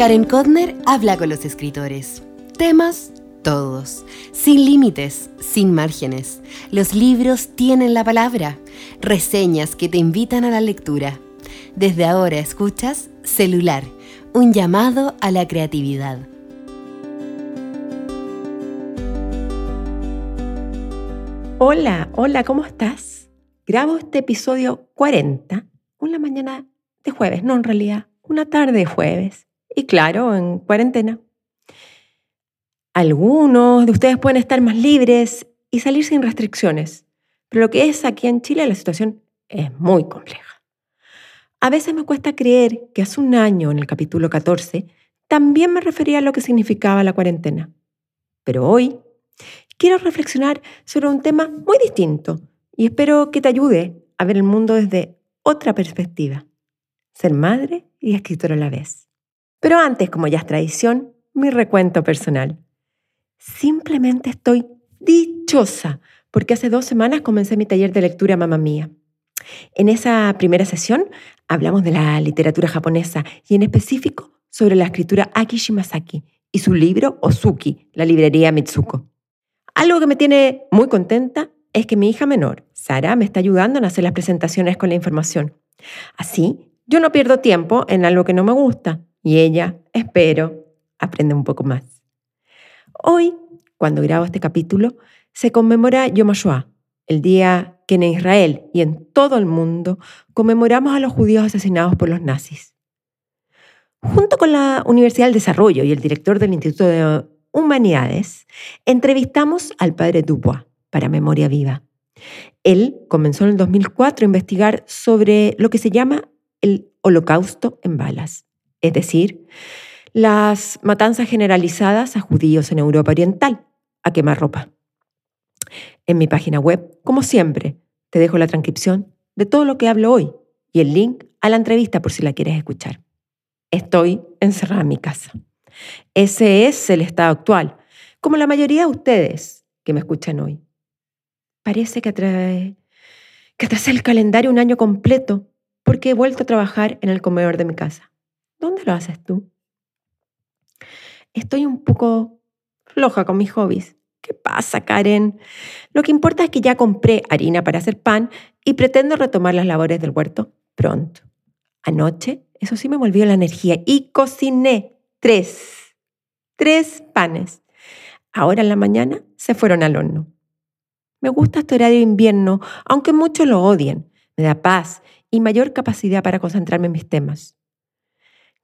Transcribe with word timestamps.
Karen 0.00 0.24
Kodner 0.24 0.76
habla 0.86 1.18
con 1.18 1.28
los 1.28 1.44
escritores. 1.44 2.22
Temas, 2.56 3.12
todos. 3.42 4.02
Sin 4.32 4.64
límites, 4.64 5.28
sin 5.40 5.74
márgenes. 5.74 6.40
Los 6.70 6.94
libros 6.94 7.54
tienen 7.54 7.92
la 7.92 8.02
palabra. 8.02 8.56
Reseñas 9.02 9.76
que 9.76 9.90
te 9.90 9.98
invitan 9.98 10.44
a 10.44 10.50
la 10.50 10.62
lectura. 10.62 11.20
Desde 11.76 12.06
ahora 12.06 12.38
escuchas 12.38 13.10
Celular, 13.24 13.84
un 14.32 14.54
llamado 14.54 15.16
a 15.20 15.30
la 15.30 15.46
creatividad. 15.46 16.26
Hola, 21.58 22.08
hola, 22.14 22.42
¿cómo 22.44 22.64
estás? 22.64 23.28
Grabo 23.66 23.98
este 23.98 24.20
episodio 24.20 24.88
40, 24.94 25.66
una 25.98 26.18
mañana 26.18 26.66
de 27.04 27.10
jueves, 27.10 27.44
no 27.44 27.54
en 27.54 27.64
realidad, 27.64 28.06
una 28.22 28.46
tarde 28.46 28.72
de 28.72 28.86
jueves. 28.86 29.49
Y 29.74 29.86
claro, 29.86 30.34
en 30.34 30.58
cuarentena. 30.58 31.18
Algunos 32.92 33.86
de 33.86 33.92
ustedes 33.92 34.18
pueden 34.18 34.36
estar 34.36 34.60
más 34.60 34.76
libres 34.76 35.46
y 35.70 35.80
salir 35.80 36.04
sin 36.04 36.22
restricciones, 36.22 37.04
pero 37.48 37.62
lo 37.62 37.70
que 37.70 37.88
es 37.88 38.04
aquí 38.04 38.26
en 38.26 38.42
Chile 38.42 38.66
la 38.66 38.74
situación 38.74 39.22
es 39.48 39.72
muy 39.78 40.08
compleja. 40.08 40.62
A 41.60 41.70
veces 41.70 41.94
me 41.94 42.04
cuesta 42.04 42.34
creer 42.34 42.88
que 42.94 43.02
hace 43.02 43.20
un 43.20 43.34
año, 43.34 43.70
en 43.70 43.78
el 43.78 43.86
capítulo 43.86 44.30
14, 44.30 44.86
también 45.28 45.72
me 45.72 45.80
refería 45.80 46.18
a 46.18 46.22
lo 46.22 46.32
que 46.32 46.40
significaba 46.40 47.04
la 47.04 47.12
cuarentena. 47.12 47.70
Pero 48.44 48.68
hoy 48.68 48.98
quiero 49.76 49.98
reflexionar 49.98 50.62
sobre 50.84 51.08
un 51.08 51.22
tema 51.22 51.48
muy 51.48 51.78
distinto 51.82 52.40
y 52.74 52.86
espero 52.86 53.30
que 53.30 53.40
te 53.40 53.48
ayude 53.48 54.02
a 54.18 54.24
ver 54.24 54.36
el 54.36 54.42
mundo 54.42 54.74
desde 54.74 55.18
otra 55.42 55.74
perspectiva. 55.74 56.46
Ser 57.14 57.34
madre 57.34 57.86
y 58.00 58.14
escritora 58.14 58.54
a 58.54 58.58
la 58.58 58.70
vez. 58.70 59.09
Pero 59.60 59.78
antes, 59.78 60.08
como 60.08 60.26
ya 60.26 60.38
es 60.38 60.46
tradición, 60.46 61.12
mi 61.34 61.50
recuento 61.50 62.02
personal. 62.02 62.58
Simplemente 63.38 64.30
estoy 64.30 64.66
dichosa 64.98 66.00
porque 66.30 66.54
hace 66.54 66.70
dos 66.70 66.84
semanas 66.84 67.20
comencé 67.20 67.56
mi 67.56 67.66
taller 67.66 67.92
de 67.92 68.00
lectura 68.00 68.36
Mamá 68.36 68.58
Mía. 68.58 68.90
En 69.74 69.88
esa 69.88 70.34
primera 70.38 70.64
sesión 70.64 71.06
hablamos 71.48 71.82
de 71.82 71.92
la 71.92 72.20
literatura 72.20 72.68
japonesa 72.68 73.24
y 73.48 73.54
en 73.54 73.62
específico 73.62 74.32
sobre 74.50 74.76
la 74.76 74.84
escritura 74.84 75.30
Aki 75.34 75.56
Shimasaki 75.56 76.24
y 76.52 76.58
su 76.58 76.74
libro 76.74 77.18
Ozuki, 77.22 77.88
la 77.92 78.04
librería 78.04 78.52
Mitsuko. 78.52 79.08
Algo 79.74 80.00
que 80.00 80.06
me 80.06 80.16
tiene 80.16 80.64
muy 80.70 80.88
contenta 80.88 81.50
es 81.72 81.86
que 81.86 81.96
mi 81.96 82.10
hija 82.10 82.26
menor, 82.26 82.66
Sara, 82.72 83.14
me 83.14 83.24
está 83.24 83.40
ayudando 83.40 83.78
en 83.78 83.84
hacer 83.84 84.04
las 84.04 84.12
presentaciones 84.12 84.76
con 84.76 84.88
la 84.88 84.96
información. 84.96 85.54
Así, 86.16 86.58
yo 86.86 86.98
no 87.00 87.12
pierdo 87.12 87.38
tiempo 87.38 87.84
en 87.88 88.04
algo 88.04 88.24
que 88.24 88.34
no 88.34 88.42
me 88.42 88.52
gusta 88.52 89.00
y 89.22 89.38
ella, 89.38 89.78
espero, 89.92 90.66
aprende 90.98 91.34
un 91.34 91.44
poco 91.44 91.64
más. 91.64 92.02
Hoy, 93.02 93.34
cuando 93.76 94.02
grabo 94.02 94.24
este 94.24 94.40
capítulo, 94.40 94.96
se 95.32 95.52
conmemora 95.52 96.08
Yom 96.08 96.30
HaShoah, 96.30 96.68
el 97.06 97.22
día 97.22 97.78
que 97.86 97.96
en 97.96 98.02
Israel 98.04 98.62
y 98.72 98.82
en 98.82 99.06
todo 99.12 99.36
el 99.36 99.46
mundo 99.46 99.98
conmemoramos 100.34 100.94
a 100.94 101.00
los 101.00 101.12
judíos 101.12 101.44
asesinados 101.44 101.96
por 101.96 102.08
los 102.08 102.20
nazis. 102.20 102.74
Junto 104.02 104.38
con 104.38 104.52
la 104.52 104.82
Universidad 104.86 105.26
del 105.26 105.34
Desarrollo 105.34 105.84
y 105.84 105.92
el 105.92 106.00
director 106.00 106.38
del 106.38 106.54
Instituto 106.54 106.86
de 106.86 107.26
Humanidades, 107.52 108.46
entrevistamos 108.86 109.72
al 109.78 109.94
padre 109.94 110.22
Dubois 110.22 110.64
para 110.88 111.08
Memoria 111.08 111.48
Viva. 111.48 111.82
Él 112.64 112.96
comenzó 113.08 113.44
en 113.44 113.50
el 113.50 113.56
2004 113.56 114.24
a 114.24 114.26
investigar 114.26 114.84
sobre 114.86 115.54
lo 115.58 115.68
que 115.68 115.78
se 115.78 115.90
llama 115.90 116.28
el 116.60 116.90
holocausto 117.02 117.80
en 117.82 117.96
balas 117.96 118.46
es 118.80 118.92
decir, 118.92 119.46
las 120.12 120.78
matanzas 120.82 121.28
generalizadas 121.28 122.16
a 122.16 122.20
judíos 122.20 122.72
en 122.72 122.78
Europa 122.78 123.12
Oriental, 123.12 123.66
a 124.02 124.12
quemar 124.12 124.40
ropa. 124.40 124.70
En 126.06 126.18
mi 126.18 126.26
página 126.26 126.58
web, 126.58 126.98
como 127.04 127.22
siempre, 127.22 127.76
te 128.10 128.18
dejo 128.18 128.38
la 128.38 128.46
transcripción 128.46 129.14
de 129.36 129.46
todo 129.46 129.64
lo 129.64 129.78
que 129.78 129.88
hablo 129.88 130.12
hoy 130.12 130.32
y 130.72 130.80
el 130.80 130.92
link 130.92 131.24
a 131.40 131.48
la 131.48 131.56
entrevista 131.56 132.02
por 132.02 132.12
si 132.12 132.22
la 132.22 132.32
quieres 132.32 132.56
escuchar. 132.56 133.00
Estoy 133.70 134.20
encerrada 134.40 134.82
en 134.82 134.88
mi 134.88 134.96
casa. 134.96 135.32
Ese 136.14 136.66
es 136.66 136.90
el 136.90 137.00
estado 137.00 137.30
actual, 137.30 137.76
como 138.20 138.36
la 138.36 138.46
mayoría 138.46 138.82
de 138.82 138.90
ustedes 138.90 139.64
que 139.84 139.92
me 139.92 140.00
escuchan 140.00 140.40
hoy. 140.40 140.60
Parece 141.62 142.02
que 142.02 142.08
atrae 142.08 142.76
que 143.56 143.66
atrasé 143.66 143.90
el 143.90 144.02
calendario 144.02 144.50
un 144.50 144.58
año 144.58 144.78
completo 144.78 145.46
porque 145.84 146.10
he 146.10 146.14
vuelto 146.14 146.42
a 146.44 146.46
trabajar 146.46 146.98
en 147.02 147.10
el 147.10 147.20
comedor 147.20 147.58
de 147.58 147.66
mi 147.66 147.74
casa. 147.74 148.09
¿Dónde 148.60 148.84
lo 148.84 148.92
haces 148.92 149.22
tú? 149.24 149.50
Estoy 151.32 151.64
un 151.64 151.82
poco 151.82 152.40
floja 152.84 153.24
con 153.24 153.38
mis 153.38 153.50
hobbies. 153.52 153.96
¿Qué 154.20 154.34
pasa, 154.34 154.82
Karen? 154.82 155.40
Lo 155.92 156.02
que 156.02 156.10
importa 156.10 156.44
es 156.44 156.50
que 156.50 156.60
ya 156.60 156.76
compré 156.76 157.22
harina 157.30 157.64
para 157.64 157.78
hacer 157.78 158.00
pan 158.00 158.30
y 158.64 158.74
pretendo 158.74 159.16
retomar 159.16 159.54
las 159.54 159.64
labores 159.64 160.00
del 160.00 160.10
huerto 160.10 160.52
pronto. 160.74 161.22
Anoche, 161.82 162.44
eso 162.60 162.76
sí 162.76 162.90
me 162.90 162.98
volvió 162.98 163.24
la 163.24 163.32
energía 163.32 163.80
y 163.86 164.10
cociné 164.12 164.98
tres, 165.18 165.96
tres 166.56 167.02
panes. 167.14 167.62
Ahora 168.32 168.60
en 168.60 168.68
la 168.68 168.76
mañana 168.76 169.22
se 169.36 169.54
fueron 169.54 169.82
al 169.82 169.96
horno. 169.96 170.26
Me 171.22 171.30
gusta 171.30 171.60
este 171.60 171.76
horario 171.76 171.96
de 171.96 172.02
invierno, 172.02 172.60
aunque 172.84 173.12
muchos 173.14 173.46
lo 173.46 173.62
odien. 173.62 174.10
Me 174.36 174.44
da 174.44 174.60
paz 174.60 175.02
y 175.30 175.40
mayor 175.40 175.72
capacidad 175.72 176.22
para 176.22 176.38
concentrarme 176.38 176.86
en 176.86 176.92
mis 176.92 177.08
temas. 177.08 177.56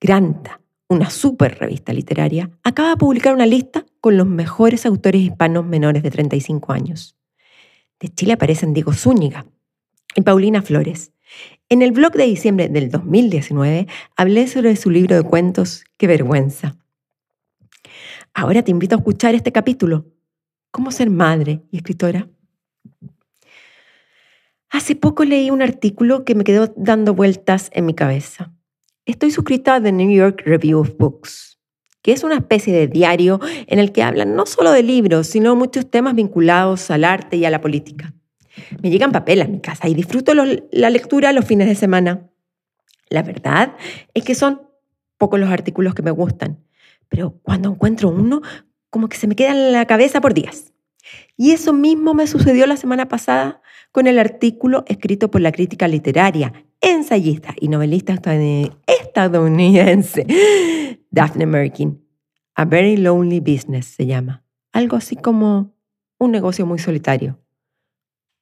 Granta, 0.00 0.60
una 0.88 1.08
super 1.08 1.58
revista 1.58 1.92
literaria, 1.92 2.50
acaba 2.62 2.90
de 2.90 2.96
publicar 2.96 3.34
una 3.34 3.46
lista 3.46 3.86
con 4.00 4.18
los 4.18 4.26
mejores 4.26 4.84
autores 4.84 5.22
hispanos 5.22 5.64
menores 5.64 6.02
de 6.02 6.10
35 6.10 6.72
años. 6.72 7.16
De 7.98 8.08
Chile 8.08 8.34
aparecen 8.34 8.74
Diego 8.74 8.92
Zúñiga 8.92 9.46
y 10.14 10.20
Paulina 10.20 10.60
Flores. 10.60 11.12
En 11.70 11.80
el 11.80 11.92
blog 11.92 12.12
de 12.12 12.24
diciembre 12.24 12.68
del 12.68 12.90
2019 12.90 13.86
hablé 14.16 14.46
sobre 14.48 14.76
su 14.76 14.90
libro 14.90 15.16
de 15.16 15.22
cuentos 15.22 15.84
Qué 15.96 16.06
vergüenza. 16.06 16.76
Ahora 18.34 18.62
te 18.62 18.70
invito 18.70 18.96
a 18.96 18.98
escuchar 18.98 19.34
este 19.34 19.50
capítulo, 19.50 20.04
¿Cómo 20.70 20.90
ser 20.90 21.08
madre 21.08 21.62
y 21.70 21.78
escritora? 21.78 22.28
Hace 24.68 24.94
poco 24.94 25.24
leí 25.24 25.50
un 25.50 25.62
artículo 25.62 26.26
que 26.26 26.34
me 26.34 26.44
quedó 26.44 26.70
dando 26.76 27.14
vueltas 27.14 27.70
en 27.72 27.86
mi 27.86 27.94
cabeza. 27.94 28.52
Estoy 29.06 29.30
suscrita 29.30 29.76
a 29.76 29.80
The 29.80 29.92
New 29.92 30.10
York 30.10 30.42
Review 30.44 30.80
of 30.80 30.96
Books, 30.98 31.60
que 32.02 32.10
es 32.10 32.24
una 32.24 32.34
especie 32.34 32.74
de 32.74 32.88
diario 32.88 33.38
en 33.68 33.78
el 33.78 33.92
que 33.92 34.02
hablan 34.02 34.34
no 34.34 34.46
solo 34.46 34.72
de 34.72 34.82
libros, 34.82 35.28
sino 35.28 35.54
muchos 35.54 35.88
temas 35.88 36.16
vinculados 36.16 36.90
al 36.90 37.04
arte 37.04 37.36
y 37.36 37.44
a 37.44 37.50
la 37.50 37.60
política. 37.60 38.12
Me 38.82 38.90
llegan 38.90 39.12
papeles 39.12 39.46
a 39.46 39.48
mi 39.48 39.60
casa 39.60 39.88
y 39.88 39.94
disfruto 39.94 40.32
la 40.34 40.90
lectura 40.90 41.32
los 41.32 41.44
fines 41.44 41.68
de 41.68 41.76
semana. 41.76 42.28
La 43.08 43.22
verdad 43.22 43.76
es 44.12 44.24
que 44.24 44.34
son 44.34 44.62
pocos 45.18 45.38
los 45.38 45.50
artículos 45.50 45.94
que 45.94 46.02
me 46.02 46.10
gustan, 46.10 46.64
pero 47.08 47.38
cuando 47.44 47.70
encuentro 47.70 48.08
uno, 48.08 48.42
como 48.90 49.08
que 49.08 49.16
se 49.16 49.28
me 49.28 49.36
queda 49.36 49.52
en 49.52 49.70
la 49.70 49.86
cabeza 49.86 50.20
por 50.20 50.34
días. 50.34 50.72
Y 51.36 51.52
eso 51.52 51.72
mismo 51.72 52.12
me 52.12 52.26
sucedió 52.26 52.66
la 52.66 52.76
semana 52.76 53.06
pasada 53.06 53.62
con 53.96 54.06
el 54.06 54.18
artículo 54.18 54.84
escrito 54.88 55.30
por 55.30 55.40
la 55.40 55.52
crítica 55.52 55.88
literaria 55.88 56.52
ensayista 56.82 57.54
y 57.58 57.68
novelista 57.68 58.12
estadounidense 58.86 60.26
Daphne 61.10 61.46
Merkin. 61.46 62.06
A 62.56 62.66
Very 62.66 62.98
Lonely 62.98 63.40
Business 63.40 63.86
se 63.86 64.04
llama. 64.04 64.44
Algo 64.72 64.98
así 64.98 65.16
como 65.16 65.74
un 66.18 66.30
negocio 66.30 66.66
muy 66.66 66.78
solitario. 66.78 67.40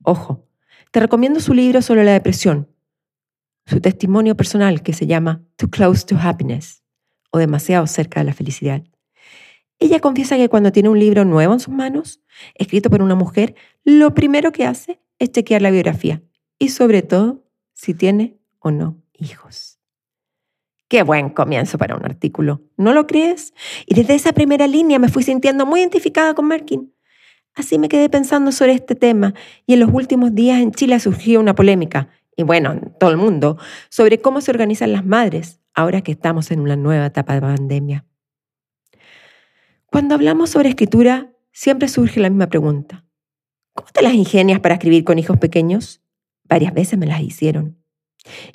Ojo, 0.02 0.44
te 0.90 0.98
recomiendo 0.98 1.38
su 1.38 1.54
libro 1.54 1.82
sobre 1.82 2.02
la 2.02 2.14
depresión, 2.14 2.68
su 3.64 3.80
testimonio 3.80 4.36
personal 4.36 4.82
que 4.82 4.92
se 4.92 5.06
llama 5.06 5.44
Too 5.54 5.70
Close 5.70 6.04
to 6.04 6.16
Happiness 6.20 6.82
o 7.30 7.38
demasiado 7.38 7.86
cerca 7.86 8.18
de 8.18 8.24
la 8.26 8.34
felicidad. 8.34 8.82
Ella 9.78 10.00
confiesa 10.00 10.36
que 10.36 10.48
cuando 10.48 10.72
tiene 10.72 10.88
un 10.88 10.98
libro 10.98 11.24
nuevo 11.24 11.52
en 11.52 11.60
sus 11.60 11.72
manos, 11.72 12.20
escrito 12.56 12.90
por 12.90 13.02
una 13.02 13.14
mujer, 13.14 13.54
lo 13.84 14.14
primero 14.14 14.50
que 14.50 14.64
hace 14.64 15.03
es 15.18 15.32
chequear 15.32 15.62
la 15.62 15.70
biografía 15.70 16.22
y 16.58 16.68
sobre 16.70 17.02
todo 17.02 17.44
si 17.72 17.94
tiene 17.94 18.38
o 18.58 18.70
no 18.70 19.02
hijos. 19.18 19.78
Qué 20.88 21.02
buen 21.02 21.30
comienzo 21.30 21.78
para 21.78 21.96
un 21.96 22.04
artículo, 22.04 22.62
¿no 22.76 22.92
lo 22.92 23.06
crees? 23.06 23.54
Y 23.86 23.94
desde 23.94 24.14
esa 24.14 24.32
primera 24.32 24.66
línea 24.66 24.98
me 24.98 25.08
fui 25.08 25.22
sintiendo 25.22 25.66
muy 25.66 25.80
identificada 25.80 26.34
con 26.34 26.46
Merkin. 26.46 26.92
Así 27.54 27.78
me 27.78 27.88
quedé 27.88 28.08
pensando 28.08 28.52
sobre 28.52 28.72
este 28.72 28.94
tema 28.94 29.34
y 29.66 29.74
en 29.74 29.80
los 29.80 29.90
últimos 29.92 30.34
días 30.34 30.60
en 30.60 30.72
Chile 30.72 30.98
surgió 31.00 31.40
una 31.40 31.54
polémica, 31.54 32.08
y 32.36 32.42
bueno, 32.42 32.72
en 32.72 32.92
todo 32.98 33.10
el 33.10 33.16
mundo, 33.16 33.58
sobre 33.88 34.20
cómo 34.20 34.40
se 34.40 34.50
organizan 34.50 34.92
las 34.92 35.06
madres 35.06 35.60
ahora 35.72 36.00
que 36.02 36.12
estamos 36.12 36.50
en 36.50 36.60
una 36.60 36.76
nueva 36.76 37.06
etapa 37.06 37.34
de 37.34 37.40
pandemia. 37.40 38.04
Cuando 39.86 40.14
hablamos 40.16 40.50
sobre 40.50 40.70
escritura, 40.70 41.30
siempre 41.52 41.88
surge 41.88 42.18
la 42.18 42.28
misma 42.28 42.48
pregunta. 42.48 43.03
¿Cómo 43.74 43.88
te 43.92 44.02
las 44.02 44.14
ingenias 44.14 44.60
para 44.60 44.76
escribir 44.76 45.02
con 45.02 45.18
hijos 45.18 45.36
pequeños? 45.38 46.00
Varias 46.44 46.72
veces 46.72 46.96
me 46.96 47.06
las 47.06 47.20
hicieron. 47.20 47.76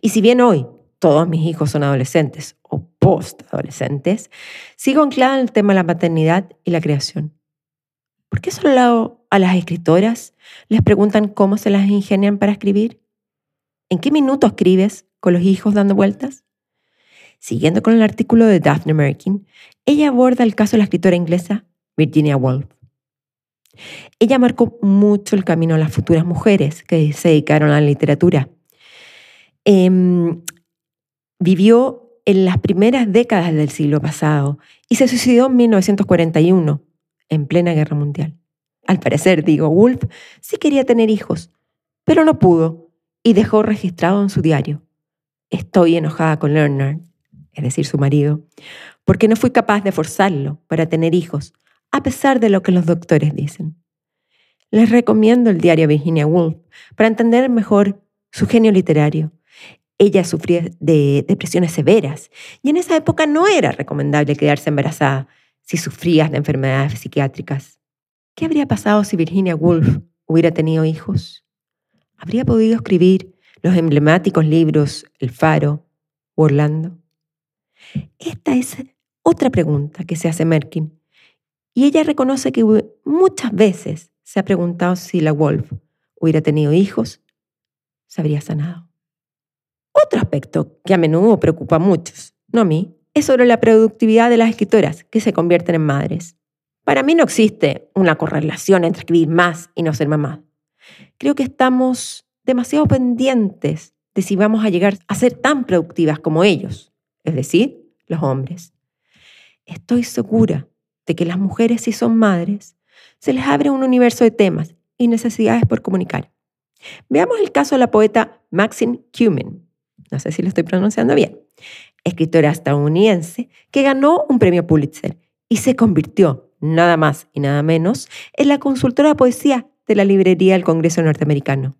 Y 0.01 0.09
si 0.09 0.21
bien 0.21 0.39
hoy 0.39 0.65
todos 0.97 1.27
mis 1.27 1.45
hijos 1.45 1.71
son 1.71 1.83
adolescentes 1.83 2.57
o 2.61 2.87
post-adolescentes, 2.99 4.31
sigo 4.77 5.03
anclada 5.03 5.35
en 5.35 5.41
el 5.41 5.51
tema 5.51 5.73
de 5.73 5.75
la 5.75 5.83
maternidad 5.83 6.49
y 6.63 6.71
la 6.71 6.79
creación. 6.79 7.33
¿Por 8.29 8.39
qué 8.39 8.51
solo 8.51 9.25
a 9.29 9.39
las 9.39 9.55
escritoras 9.57 10.33
les 10.69 10.81
preguntan 10.81 11.27
cómo 11.27 11.57
se 11.57 11.69
las 11.69 11.89
ingenian 11.89 12.37
para 12.37 12.53
escribir? 12.53 13.01
¿En 13.89 13.99
qué 13.99 14.11
minuto 14.11 14.47
escribes 14.47 15.05
con 15.19 15.33
los 15.33 15.41
hijos 15.41 15.73
dando 15.73 15.95
vueltas? 15.95 16.45
Siguiendo 17.39 17.83
con 17.83 17.93
el 17.93 18.03
artículo 18.03 18.45
de 18.45 18.61
Daphne 18.61 18.93
Merkin, 18.93 19.47
ella 19.85 20.09
aborda 20.09 20.45
el 20.45 20.55
caso 20.55 20.71
de 20.71 20.79
la 20.79 20.83
escritora 20.85 21.17
inglesa 21.17 21.65
Virginia 21.97 22.37
Woolf. 22.37 22.78
Ella 24.19 24.39
marcó 24.39 24.77
mucho 24.81 25.35
el 25.35 25.43
camino 25.43 25.75
a 25.75 25.77
las 25.77 25.91
futuras 25.91 26.25
mujeres 26.25 26.83
que 26.83 27.13
se 27.13 27.29
dedicaron 27.29 27.71
a 27.71 27.81
la 27.81 27.87
literatura. 27.87 28.49
Em, 29.65 30.41
vivió 31.39 32.11
en 32.25 32.45
las 32.45 32.57
primeras 32.57 33.11
décadas 33.11 33.53
del 33.53 33.69
siglo 33.69 34.01
pasado 34.01 34.59
y 34.87 34.95
se 34.95 35.07
suicidó 35.07 35.47
en 35.47 35.55
1941, 35.55 36.81
en 37.29 37.45
plena 37.47 37.73
guerra 37.73 37.95
mundial. 37.95 38.35
Al 38.87 38.99
parecer, 38.99 39.43
digo, 39.43 39.67
Woolf 39.67 40.03
sí 40.41 40.57
quería 40.57 40.83
tener 40.83 41.09
hijos, 41.09 41.51
pero 42.05 42.25
no 42.25 42.39
pudo 42.39 42.91
y 43.23 43.33
dejó 43.33 43.63
registrado 43.63 44.21
en 44.21 44.29
su 44.29 44.41
diario. 44.41 44.81
Estoy 45.49 45.97
enojada 45.97 46.39
con 46.39 46.53
Leonard 46.53 46.99
es 47.59 47.63
decir, 47.63 47.85
su 47.85 47.97
marido, 47.97 48.41
porque 49.05 49.27
no 49.27 49.35
fui 49.35 49.51
capaz 49.51 49.81
de 49.81 49.91
forzarlo 49.91 50.61
para 50.67 50.87
tener 50.87 51.13
hijos, 51.13 51.53
a 51.91 52.03
pesar 52.03 52.39
de 52.39 52.49
lo 52.49 52.61
que 52.61 52.71
los 52.71 52.85
doctores 52.85 53.35
dicen. 53.35 53.75
Les 54.71 54.89
recomiendo 54.89 55.49
el 55.49 55.59
diario 55.59 55.87
Virginia 55.87 56.27
Woolf 56.27 56.57
para 56.95 57.07
entender 57.07 57.49
mejor 57.49 58.01
su 58.31 58.47
genio 58.47 58.71
literario. 58.71 59.31
Ella 59.97 60.23
sufría 60.23 60.69
de 60.79 61.25
depresiones 61.27 61.71
severas 61.71 62.29
y 62.61 62.69
en 62.69 62.77
esa 62.77 62.95
época 62.95 63.25
no 63.25 63.47
era 63.47 63.71
recomendable 63.71 64.35
quedarse 64.35 64.69
embarazada 64.69 65.27
si 65.61 65.77
sufrías 65.77 66.31
de 66.31 66.37
enfermedades 66.37 66.99
psiquiátricas. 66.99 67.79
¿Qué 68.35 68.45
habría 68.45 68.67
pasado 68.67 69.03
si 69.03 69.17
Virginia 69.17 69.55
Woolf 69.55 69.99
hubiera 70.25 70.51
tenido 70.51 70.85
hijos? 70.85 71.45
¿Habría 72.17 72.45
podido 72.45 72.75
escribir 72.75 73.35
los 73.61 73.75
emblemáticos 73.75 74.45
libros 74.45 75.05
El 75.19 75.31
Faro 75.31 75.85
o 76.35 76.43
Orlando? 76.43 76.97
Esta 78.19 78.55
es 78.55 78.77
otra 79.23 79.49
pregunta 79.49 80.03
que 80.03 80.15
se 80.15 80.29
hace 80.29 80.45
Merkin. 80.45 80.98
Y 81.73 81.85
ella 81.85 82.03
reconoce 82.03 82.51
que 82.51 82.63
muchas 83.03 83.51
veces 83.53 84.11
se 84.23 84.39
ha 84.39 84.45
preguntado 84.45 84.95
si 84.95 85.21
la 85.21 85.31
Wolf 85.31 85.71
hubiera 86.15 86.41
tenido 86.41 86.73
hijos, 86.73 87.21
se 88.07 88.21
habría 88.21 88.41
sanado. 88.41 88.89
Otro 89.91 90.19
aspecto 90.19 90.79
que 90.83 90.93
a 90.93 90.97
menudo 90.97 91.39
preocupa 91.39 91.77
a 91.77 91.79
muchos, 91.79 92.35
no 92.51 92.61
a 92.61 92.65
mí, 92.65 92.95
es 93.13 93.25
sobre 93.25 93.45
la 93.45 93.59
productividad 93.59 94.29
de 94.29 94.37
las 94.37 94.49
escritoras 94.49 95.03
que 95.03 95.21
se 95.21 95.33
convierten 95.33 95.75
en 95.75 95.85
madres. 95.85 96.35
Para 96.83 97.03
mí 97.03 97.15
no 97.15 97.23
existe 97.23 97.89
una 97.95 98.15
correlación 98.15 98.83
entre 98.83 99.01
escribir 99.01 99.29
más 99.29 99.69
y 99.75 99.83
no 99.83 99.93
ser 99.93 100.07
mamá. 100.07 100.43
Creo 101.17 101.35
que 101.35 101.43
estamos 101.43 102.25
demasiado 102.43 102.87
pendientes 102.87 103.93
de 104.15 104.21
si 104.21 104.35
vamos 104.35 104.65
a 104.65 104.69
llegar 104.69 104.97
a 105.07 105.15
ser 105.15 105.33
tan 105.33 105.65
productivas 105.65 106.19
como 106.19 106.43
ellos 106.43 106.89
es 107.23 107.35
decir, 107.35 107.93
los 108.07 108.21
hombres. 108.23 108.73
Estoy 109.65 110.03
segura 110.03 110.67
que 111.15 111.25
las 111.25 111.37
mujeres, 111.37 111.81
si 111.81 111.91
son 111.91 112.17
madres, 112.17 112.75
se 113.19 113.33
les 113.33 113.45
abre 113.45 113.69
un 113.69 113.83
universo 113.83 114.23
de 114.23 114.31
temas 114.31 114.75
y 114.97 115.07
necesidades 115.07 115.65
por 115.65 115.81
comunicar. 115.81 116.31
Veamos 117.09 117.39
el 117.39 117.51
caso 117.51 117.75
de 117.75 117.79
la 117.79 117.91
poeta 117.91 118.41
Maxine 118.51 119.01
Cumin, 119.17 119.67
no 120.11 120.19
sé 120.19 120.31
si 120.31 120.41
lo 120.41 120.47
estoy 120.47 120.63
pronunciando 120.63 121.13
bien, 121.15 121.39
escritora 122.03 122.49
estadounidense 122.49 123.49
que 123.71 123.83
ganó 123.83 124.25
un 124.29 124.39
premio 124.39 124.65
Pulitzer 124.65 125.17
y 125.49 125.57
se 125.57 125.75
convirtió, 125.75 126.53
nada 126.59 126.95
más 126.97 127.27
y 127.33 127.41
nada 127.41 127.63
menos, 127.63 128.07
en 128.33 128.47
la 128.47 128.59
consultora 128.59 129.09
de 129.09 129.15
poesía 129.15 129.67
de 129.87 129.95
la 129.95 130.05
librería 130.05 130.53
del 130.53 130.63
Congreso 130.63 131.01
norteamericano. 131.01 131.75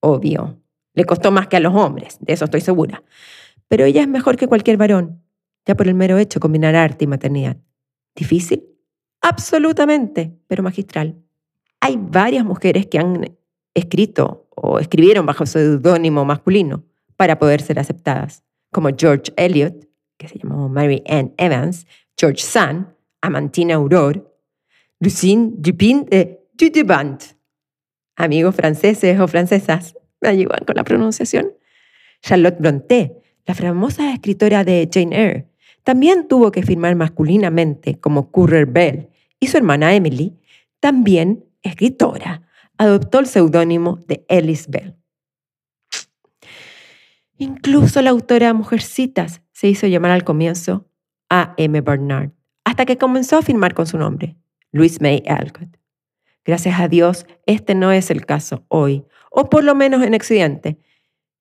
Obvio, 0.00 0.58
le 0.94 1.04
costó 1.04 1.30
más 1.30 1.48
que 1.48 1.56
a 1.56 1.60
los 1.60 1.74
hombres, 1.74 2.18
de 2.20 2.32
eso 2.32 2.46
estoy 2.46 2.62
segura 2.62 3.02
pero 3.70 3.84
ella 3.84 4.02
es 4.02 4.08
mejor 4.08 4.36
que 4.36 4.48
cualquier 4.48 4.76
varón, 4.76 5.22
ya 5.64 5.76
por 5.76 5.86
el 5.86 5.94
mero 5.94 6.18
hecho 6.18 6.40
de 6.40 6.42
combinar 6.42 6.74
arte 6.74 7.04
y 7.04 7.06
maternidad. 7.06 7.56
¿Difícil? 8.20 8.62
Absolutamente, 9.22 10.36
pero 10.46 10.62
magistral. 10.62 11.16
Hay 11.80 11.96
varias 11.98 12.44
mujeres 12.44 12.84
que 12.84 12.98
han 12.98 13.34
escrito 13.72 14.46
o 14.54 14.78
escribieron 14.78 15.24
bajo 15.24 15.46
seudónimo 15.46 16.26
masculino 16.26 16.84
para 17.16 17.38
poder 17.38 17.62
ser 17.62 17.78
aceptadas, 17.78 18.44
como 18.70 18.90
George 18.94 19.32
Eliot, 19.36 19.88
que 20.18 20.28
se 20.28 20.38
llamó 20.38 20.68
Mary 20.68 21.02
Ann 21.08 21.32
Evans, 21.38 21.86
George 22.14 22.42
Sand, 22.42 22.88
Amantine 23.22 23.72
Aurore, 23.72 24.22
Lucine 24.98 25.52
Dupin 25.54 26.04
de 26.04 26.46
Dudeband. 26.52 27.22
Amigos 28.16 28.54
franceses 28.54 29.18
o 29.18 29.26
francesas, 29.28 29.96
me 30.20 30.28
ayudan 30.28 30.66
con 30.66 30.76
la 30.76 30.84
pronunciación. 30.84 31.54
Charlotte 32.20 32.58
Brontë, 32.60 33.16
la 33.46 33.54
famosa 33.54 34.12
escritora 34.12 34.62
de 34.62 34.90
Jane 34.92 35.16
Eyre, 35.16 35.49
también 35.82 36.28
tuvo 36.28 36.52
que 36.52 36.62
firmar 36.62 36.94
masculinamente 36.96 37.98
como 37.98 38.30
Currer 38.30 38.66
Bell 38.66 39.08
y 39.38 39.48
su 39.48 39.56
hermana 39.56 39.94
Emily, 39.94 40.38
también 40.80 41.44
escritora, 41.62 42.42
adoptó 42.78 43.18
el 43.18 43.26
seudónimo 43.26 43.98
de 44.06 44.24
Ellis 44.28 44.68
Bell. 44.68 44.96
Incluso 47.38 48.02
la 48.02 48.10
autora 48.10 48.52
Mujercitas 48.52 49.42
se 49.52 49.68
hizo 49.68 49.86
llamar 49.86 50.10
al 50.10 50.24
comienzo 50.24 50.86
A. 51.30 51.54
M. 51.56 51.80
Bernard, 51.80 52.30
hasta 52.64 52.84
que 52.84 52.98
comenzó 52.98 53.38
a 53.38 53.42
firmar 53.42 53.74
con 53.74 53.86
su 53.86 53.96
nombre, 53.96 54.36
Louise 54.72 54.98
May 55.00 55.22
Alcott. 55.26 55.78
Gracias 56.44 56.80
a 56.80 56.88
Dios, 56.88 57.26
este 57.46 57.74
no 57.74 57.92
es 57.92 58.10
el 58.10 58.26
caso 58.26 58.64
hoy, 58.68 59.04
o 59.30 59.48
por 59.48 59.64
lo 59.64 59.74
menos 59.74 60.02
en 60.02 60.14
Occidente, 60.14 60.78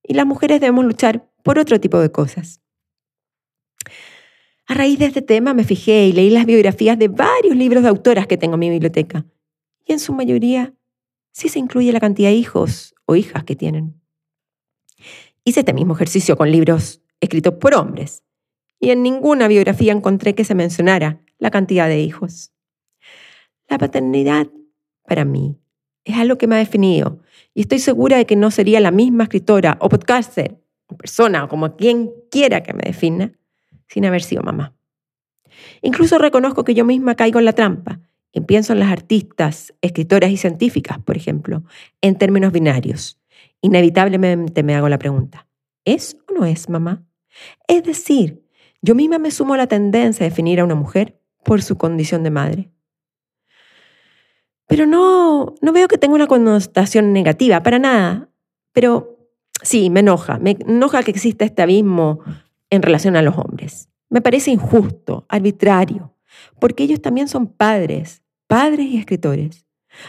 y 0.03 0.13
las 0.13 0.25
mujeres 0.25 0.61
debemos 0.61 0.85
luchar 0.85 1.29
por 1.43 1.59
otro 1.59 1.79
tipo 1.79 1.99
de 1.99 2.11
cosas. 2.11 2.61
A 4.69 4.75
raíz 4.75 4.99
de 4.99 5.05
este 5.05 5.23
tema 5.23 5.55
me 5.55 5.63
fijé 5.63 6.05
y 6.05 6.13
leí 6.13 6.29
las 6.29 6.45
biografías 6.45 6.99
de 6.99 7.07
varios 7.07 7.55
libros 7.55 7.81
de 7.81 7.89
autoras 7.89 8.27
que 8.27 8.37
tengo 8.37 8.53
en 8.53 8.59
mi 8.59 8.69
biblioteca. 8.69 9.25
Y 9.83 9.93
en 9.93 9.99
su 9.99 10.13
mayoría 10.13 10.75
sí 11.31 11.49
se 11.49 11.57
incluye 11.57 11.91
la 11.91 11.99
cantidad 11.99 12.29
de 12.29 12.35
hijos 12.35 12.93
o 13.07 13.15
hijas 13.15 13.43
que 13.45 13.55
tienen. 13.55 13.99
Hice 15.43 15.61
este 15.61 15.73
mismo 15.73 15.95
ejercicio 15.95 16.37
con 16.37 16.51
libros 16.51 17.01
escritos 17.19 17.55
por 17.55 17.73
hombres. 17.73 18.23
Y 18.79 18.91
en 18.91 19.01
ninguna 19.01 19.47
biografía 19.47 19.91
encontré 19.91 20.35
que 20.35 20.43
se 20.43 20.53
mencionara 20.53 21.19
la 21.39 21.49
cantidad 21.49 21.87
de 21.87 22.01
hijos. 22.01 22.53
La 23.69 23.79
paternidad, 23.79 24.49
para 25.01 25.25
mí, 25.25 25.57
es 26.05 26.15
algo 26.15 26.37
que 26.37 26.45
me 26.45 26.53
ha 26.53 26.59
definido. 26.59 27.21
Y 27.55 27.61
estoy 27.61 27.79
segura 27.79 28.17
de 28.17 28.27
que 28.27 28.35
no 28.35 28.51
sería 28.51 28.79
la 28.81 28.91
misma 28.91 29.23
escritora 29.23 29.79
o 29.81 29.89
podcaster 29.89 30.61
persona 30.95 31.43
o 31.43 31.47
como 31.47 31.75
quien 31.75 32.11
quiera 32.31 32.63
que 32.63 32.73
me 32.73 32.83
defina, 32.83 33.31
sin 33.89 34.05
haber 34.05 34.21
sido 34.23 34.43
mamá. 34.43 34.73
Incluso 35.81 36.17
reconozco 36.17 36.63
que 36.63 36.73
yo 36.73 36.85
misma 36.85 37.15
caigo 37.15 37.39
en 37.39 37.45
la 37.45 37.53
trampa 37.53 37.99
y 38.31 38.41
pienso 38.41 38.73
en 38.73 38.79
las 38.79 38.91
artistas, 38.91 39.73
escritoras 39.81 40.29
y 40.29 40.37
científicas, 40.37 40.99
por 40.99 41.17
ejemplo, 41.17 41.63
en 42.01 42.17
términos 42.17 42.51
binarios. 42.51 43.19
Inevitablemente 43.61 44.63
me 44.63 44.75
hago 44.75 44.87
la 44.87 44.99
pregunta, 44.99 45.47
¿es 45.83 46.17
o 46.29 46.33
no 46.33 46.45
es 46.45 46.69
mamá? 46.69 47.03
Es 47.67 47.83
decir, 47.83 48.43
yo 48.81 48.95
misma 48.95 49.19
me 49.19 49.31
sumo 49.31 49.55
a 49.55 49.57
la 49.57 49.67
tendencia 49.67 50.25
a 50.25 50.29
definir 50.29 50.59
a 50.59 50.63
una 50.63 50.75
mujer 50.75 51.19
por 51.43 51.61
su 51.61 51.77
condición 51.77 52.23
de 52.23 52.29
madre. 52.29 52.69
Pero 54.67 54.85
no, 54.85 55.55
no 55.61 55.73
veo 55.73 55.87
que 55.87 55.97
tenga 55.97 56.15
una 56.15 56.27
connotación 56.27 57.11
negativa, 57.11 57.63
para 57.63 57.79
nada. 57.79 58.29
Pero 58.71 59.17
sí, 59.63 59.89
me 59.89 60.01
enoja, 60.01 60.37
me 60.37 60.51
enoja 60.51 61.01
que 61.01 61.11
exista 61.11 61.43
este 61.43 61.63
abismo 61.63 62.19
en 62.69 62.81
relación 62.81 63.15
a 63.15 63.21
los 63.21 63.37
hombres. 63.37 63.89
Me 64.09 64.21
parece 64.21 64.51
injusto, 64.51 65.25
arbitrario, 65.29 66.15
porque 66.59 66.83
ellos 66.83 67.01
también 67.01 67.27
son 67.27 67.47
padres, 67.47 68.23
padres 68.47 68.87
y 68.87 68.97
escritores. 68.97 69.65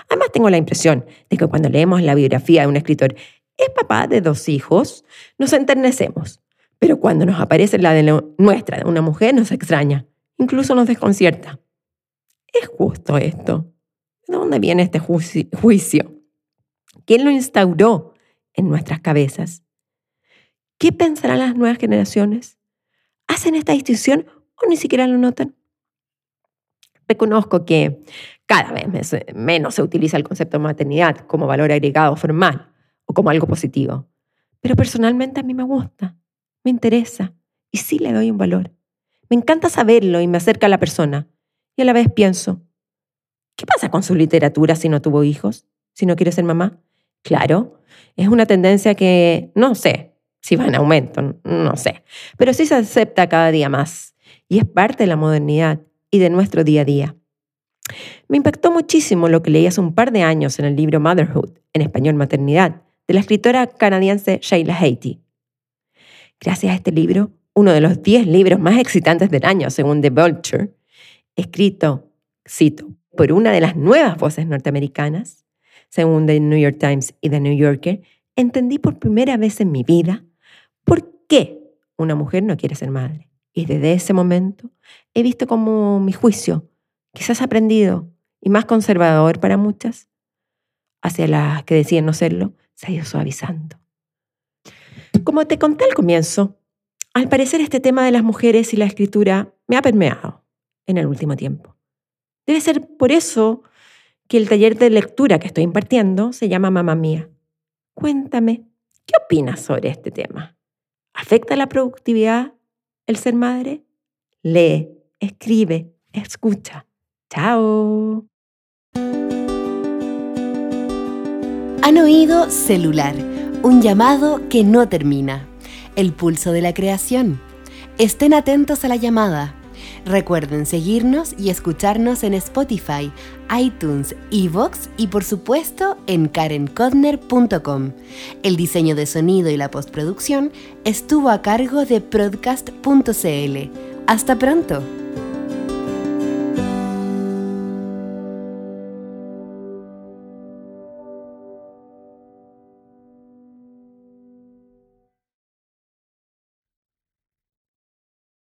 Además 0.09 0.31
tengo 0.33 0.51
la 0.51 0.57
impresión 0.57 1.05
de 1.29 1.37
que 1.37 1.47
cuando 1.47 1.69
leemos 1.69 2.03
la 2.03 2.15
biografía 2.15 2.63
de 2.63 2.69
un 2.69 2.77
escritor, 2.77 3.15
es 3.57 3.71
papá 3.71 4.07
de 4.07 4.21
dos 4.21 4.49
hijos, 4.49 5.05
nos 5.39 5.53
enternecemos. 5.53 6.41
Pero 6.79 6.99
cuando 6.99 7.27
nos 7.27 7.41
aparece 7.41 7.79
la 7.79 7.93
de 7.93 8.23
nuestra, 8.39 8.79
de 8.79 8.85
una 8.85 9.03
mujer, 9.03 9.35
nos 9.35 9.53
extraña, 9.53 10.07
incluso 10.39 10.75
nos 10.75 10.87
desconcierta. 10.87 11.61
¿Es 12.53 12.69
justo 12.69 13.19
esto? 13.19 13.73
¿De 14.27 14.37
dónde 14.37 14.59
viene 14.59 14.83
este 14.83 14.99
juicio? 14.99 16.23
¿Quién 17.05 17.25
lo 17.25 17.31
instauró? 17.31 18.15
en 18.55 18.69
nuestras 18.69 19.01
cabezas. 19.01 19.63
¿Qué 20.81 20.93
pensarán 20.93 21.41
las 21.41 21.55
nuevas 21.55 21.77
generaciones? 21.77 22.59
¿Hacen 23.27 23.55
esta 23.55 23.75
distinción 23.75 24.25
o 24.55 24.67
ni 24.67 24.79
siquiera 24.79 25.07
lo 25.07 25.19
notan? 25.19 25.55
Reconozco 27.07 27.67
que 27.67 28.03
cada 28.47 28.73
vez 28.73 28.87
menos 29.35 29.75
se 29.75 29.83
utiliza 29.83 30.17
el 30.17 30.25
concepto 30.25 30.57
de 30.57 30.63
maternidad 30.63 31.19
como 31.27 31.47
valor 31.47 31.71
agregado 31.71 32.17
formal 32.17 32.73
o 33.05 33.13
como 33.13 33.29
algo 33.29 33.47
positivo. 33.47 34.09
Pero 34.61 34.75
personalmente 34.75 35.41
a 35.41 35.43
mí 35.43 35.53
me 35.53 35.65
gusta, 35.65 36.17
me 36.65 36.71
interesa 36.71 37.35
y 37.71 37.77
sí 37.77 37.99
le 37.99 38.15
doy 38.15 38.31
un 38.31 38.39
valor. 38.39 38.73
Me 39.29 39.37
encanta 39.37 39.69
saberlo 39.69 40.23
y 40.23 40.29
me 40.29 40.39
acerca 40.39 40.65
a 40.65 40.71
la 40.71 40.79
persona. 40.79 41.29
Y 41.77 41.83
a 41.83 41.85
la 41.85 41.93
vez 41.93 42.11
pienso, 42.11 42.63
¿qué 43.55 43.67
pasa 43.67 43.91
con 43.91 44.03
su 44.03 44.15
literatura 44.15 44.75
si 44.77 44.89
no 44.89 45.03
tuvo 45.03 45.25
hijos? 45.25 45.67
Si 45.93 46.07
no 46.07 46.17
quiere 46.17 46.33
ser 46.33 46.45
mamá. 46.45 46.81
Claro, 47.21 47.83
es 48.17 48.29
una 48.29 48.47
tendencia 48.47 48.95
que 48.95 49.53
no 49.55 49.75
sé 49.75 50.10
si 50.41 50.57
va 50.57 50.67
en 50.67 50.75
aumento, 50.75 51.39
no 51.45 51.77
sé, 51.77 52.03
pero 52.37 52.53
sí 52.53 52.67
se 52.67 52.75
acepta 52.75 53.29
cada 53.29 53.51
día 53.51 53.69
más 53.69 54.15
y 54.49 54.59
es 54.59 54.65
parte 54.65 55.05
de 55.05 55.09
la 55.09 55.17
modernidad 55.17 55.81
y 56.11 56.19
de 56.19 56.31
nuestro 56.31 56.65
día 56.65 56.83
a 56.83 56.85
día. 56.85 57.17
Me 58.29 58.37
impactó 58.37 58.71
muchísimo 58.71 59.29
lo 59.29 59.43
que 59.43 59.51
leí 59.51 59.67
hace 59.67 59.81
un 59.81 59.95
par 59.95 60.13
de 60.13 60.23
años 60.23 60.59
en 60.59 60.65
el 60.65 60.77
libro 60.77 61.01
Motherhood, 61.01 61.59
en 61.73 61.83
español 61.83 62.15
Maternidad, 62.15 62.83
de 63.07 63.15
la 63.15 63.21
escritora 63.21 63.67
canadiense 63.67 64.39
Sheila 64.43 64.79
Haiti. 64.79 65.21
Gracias 66.41 66.73
a 66.73 66.77
este 66.77 66.93
libro, 66.93 67.33
uno 67.55 67.73
de 67.73 67.81
los 67.81 68.03
10 68.03 68.27
libros 68.27 68.61
más 68.61 68.79
excitantes 68.79 69.31
del 69.31 69.45
año, 69.45 69.71
según 69.71 70.01
The 70.01 70.11
Vulture, 70.11 70.75
escrito, 71.37 72.09
cito, 72.49 72.89
por 73.17 73.33
una 73.33 73.53
de 73.53 73.61
las 73.61 73.77
nuevas 73.77 74.17
voces 74.17 74.47
norteamericanas, 74.47 75.45
según 75.89 76.27
The 76.27 76.41
New 76.41 76.59
York 76.59 76.79
Times 76.79 77.15
y 77.21 77.31
The 77.31 77.41
New 77.41 77.57
Yorker, 77.57 78.01
entendí 78.37 78.79
por 78.79 78.99
primera 78.99 79.37
vez 79.37 79.61
en 79.61 79.73
mi 79.73 79.83
vida 79.83 80.25
por 80.85 81.27
qué 81.27 81.61
una 81.97 82.15
mujer 82.15 82.43
no 82.43 82.57
quiere 82.57 82.75
ser 82.75 82.91
madre. 82.91 83.29
Y 83.53 83.67
desde 83.67 83.93
ese 83.93 84.13
momento 84.13 84.71
he 85.15 85.23
visto 85.23 85.47
como 85.47 86.01
mi 86.01 86.13
juicio, 86.13 86.71
quizás 87.13 87.43
aprendido 87.43 88.11
y 88.41 88.51
más 88.51 88.65
conservador 88.65 89.41
para 89.41 89.57
muchas, 89.57 90.09
hacia 91.03 91.27
las 91.27 91.65
que 91.65 91.75
decían 91.75 92.07
no 92.07 92.13
serlo, 92.13 92.55
se 92.75 92.87
ha 92.87 92.91
ido 92.91 93.05
suavizando. 93.05 93.79
Como 95.25 95.47
te 95.47 95.59
conté 95.59 95.85
al 95.85 95.95
comienzo, 95.95 96.59
al 97.13 97.29
parecer 97.29 97.61
este 97.61 97.81
tema 97.81 98.05
de 98.05 98.13
las 98.13 98.23
mujeres 98.23 98.73
y 98.73 98.77
la 98.77 98.85
escritura 98.85 99.53
me 99.67 99.77
ha 99.77 99.83
permeado 99.83 100.45
en 100.87 100.97
el 100.99 101.07
último 101.07 101.37
tiempo. 101.37 101.77
Debe 102.47 102.61
ser 102.61 102.97
por 102.97 103.13
eso 103.13 103.63
que 104.29 104.37
el 104.37 104.49
taller 104.49 104.79
de 104.79 104.91
lectura 104.91 105.39
que 105.39 105.49
estoy 105.49 105.65
impartiendo 105.65 106.33
se 106.33 106.49
llama 106.49 106.71
Mamá 106.71 106.95
Mía. 106.95 107.29
Cuéntame, 107.95 108.69
¿qué 109.05 109.15
opinas 109.25 109.61
sobre 109.61 109.89
este 109.89 110.11
tema? 110.11 110.57
¿Afecta 111.21 111.55
la 111.55 111.69
productividad 111.69 112.55
el 113.07 113.17
ser 113.17 113.35
madre? 113.35 113.85
Lee, 114.43 114.89
escribe, 115.21 115.93
escucha. 116.15 116.87
Chao. 117.29 118.27
Han 121.83 121.99
oído 121.99 122.49
celular, 122.49 123.15
un 123.63 123.83
llamado 123.83 124.49
que 124.49 124.65
no 124.65 124.89
termina. 124.89 125.47
El 125.95 126.15
pulso 126.15 126.53
de 126.53 126.63
la 126.63 126.73
creación. 126.73 127.39
Estén 127.99 128.33
atentos 128.33 128.87
a 128.87 128.89
la 128.89 128.97
llamada. 128.97 129.60
Recuerden 130.05 130.67
seguirnos 130.67 131.35
y 131.39 131.51
escucharnos 131.51 132.23
en 132.25 132.35
Spotify, 132.35 133.13
iTunes, 133.57 134.15
Evox 134.31 134.89
y 134.97 135.09
por 135.09 135.25
supuesto 135.25 135.97
en 136.07 136.29
karenkodner.com. 136.29 137.93
El 138.43 138.57
diseño 138.57 138.95
de 138.95 139.07
sonido 139.07 139.51
y 139.51 139.57
la 139.57 139.71
postproducción 139.71 140.53
estuvo 140.85 141.31
a 141.31 141.43
cargo 141.43 141.85
de 141.85 142.01
Broadcast.cl. 142.01 143.71
Hasta 144.07 144.39
pronto. 144.39 145.00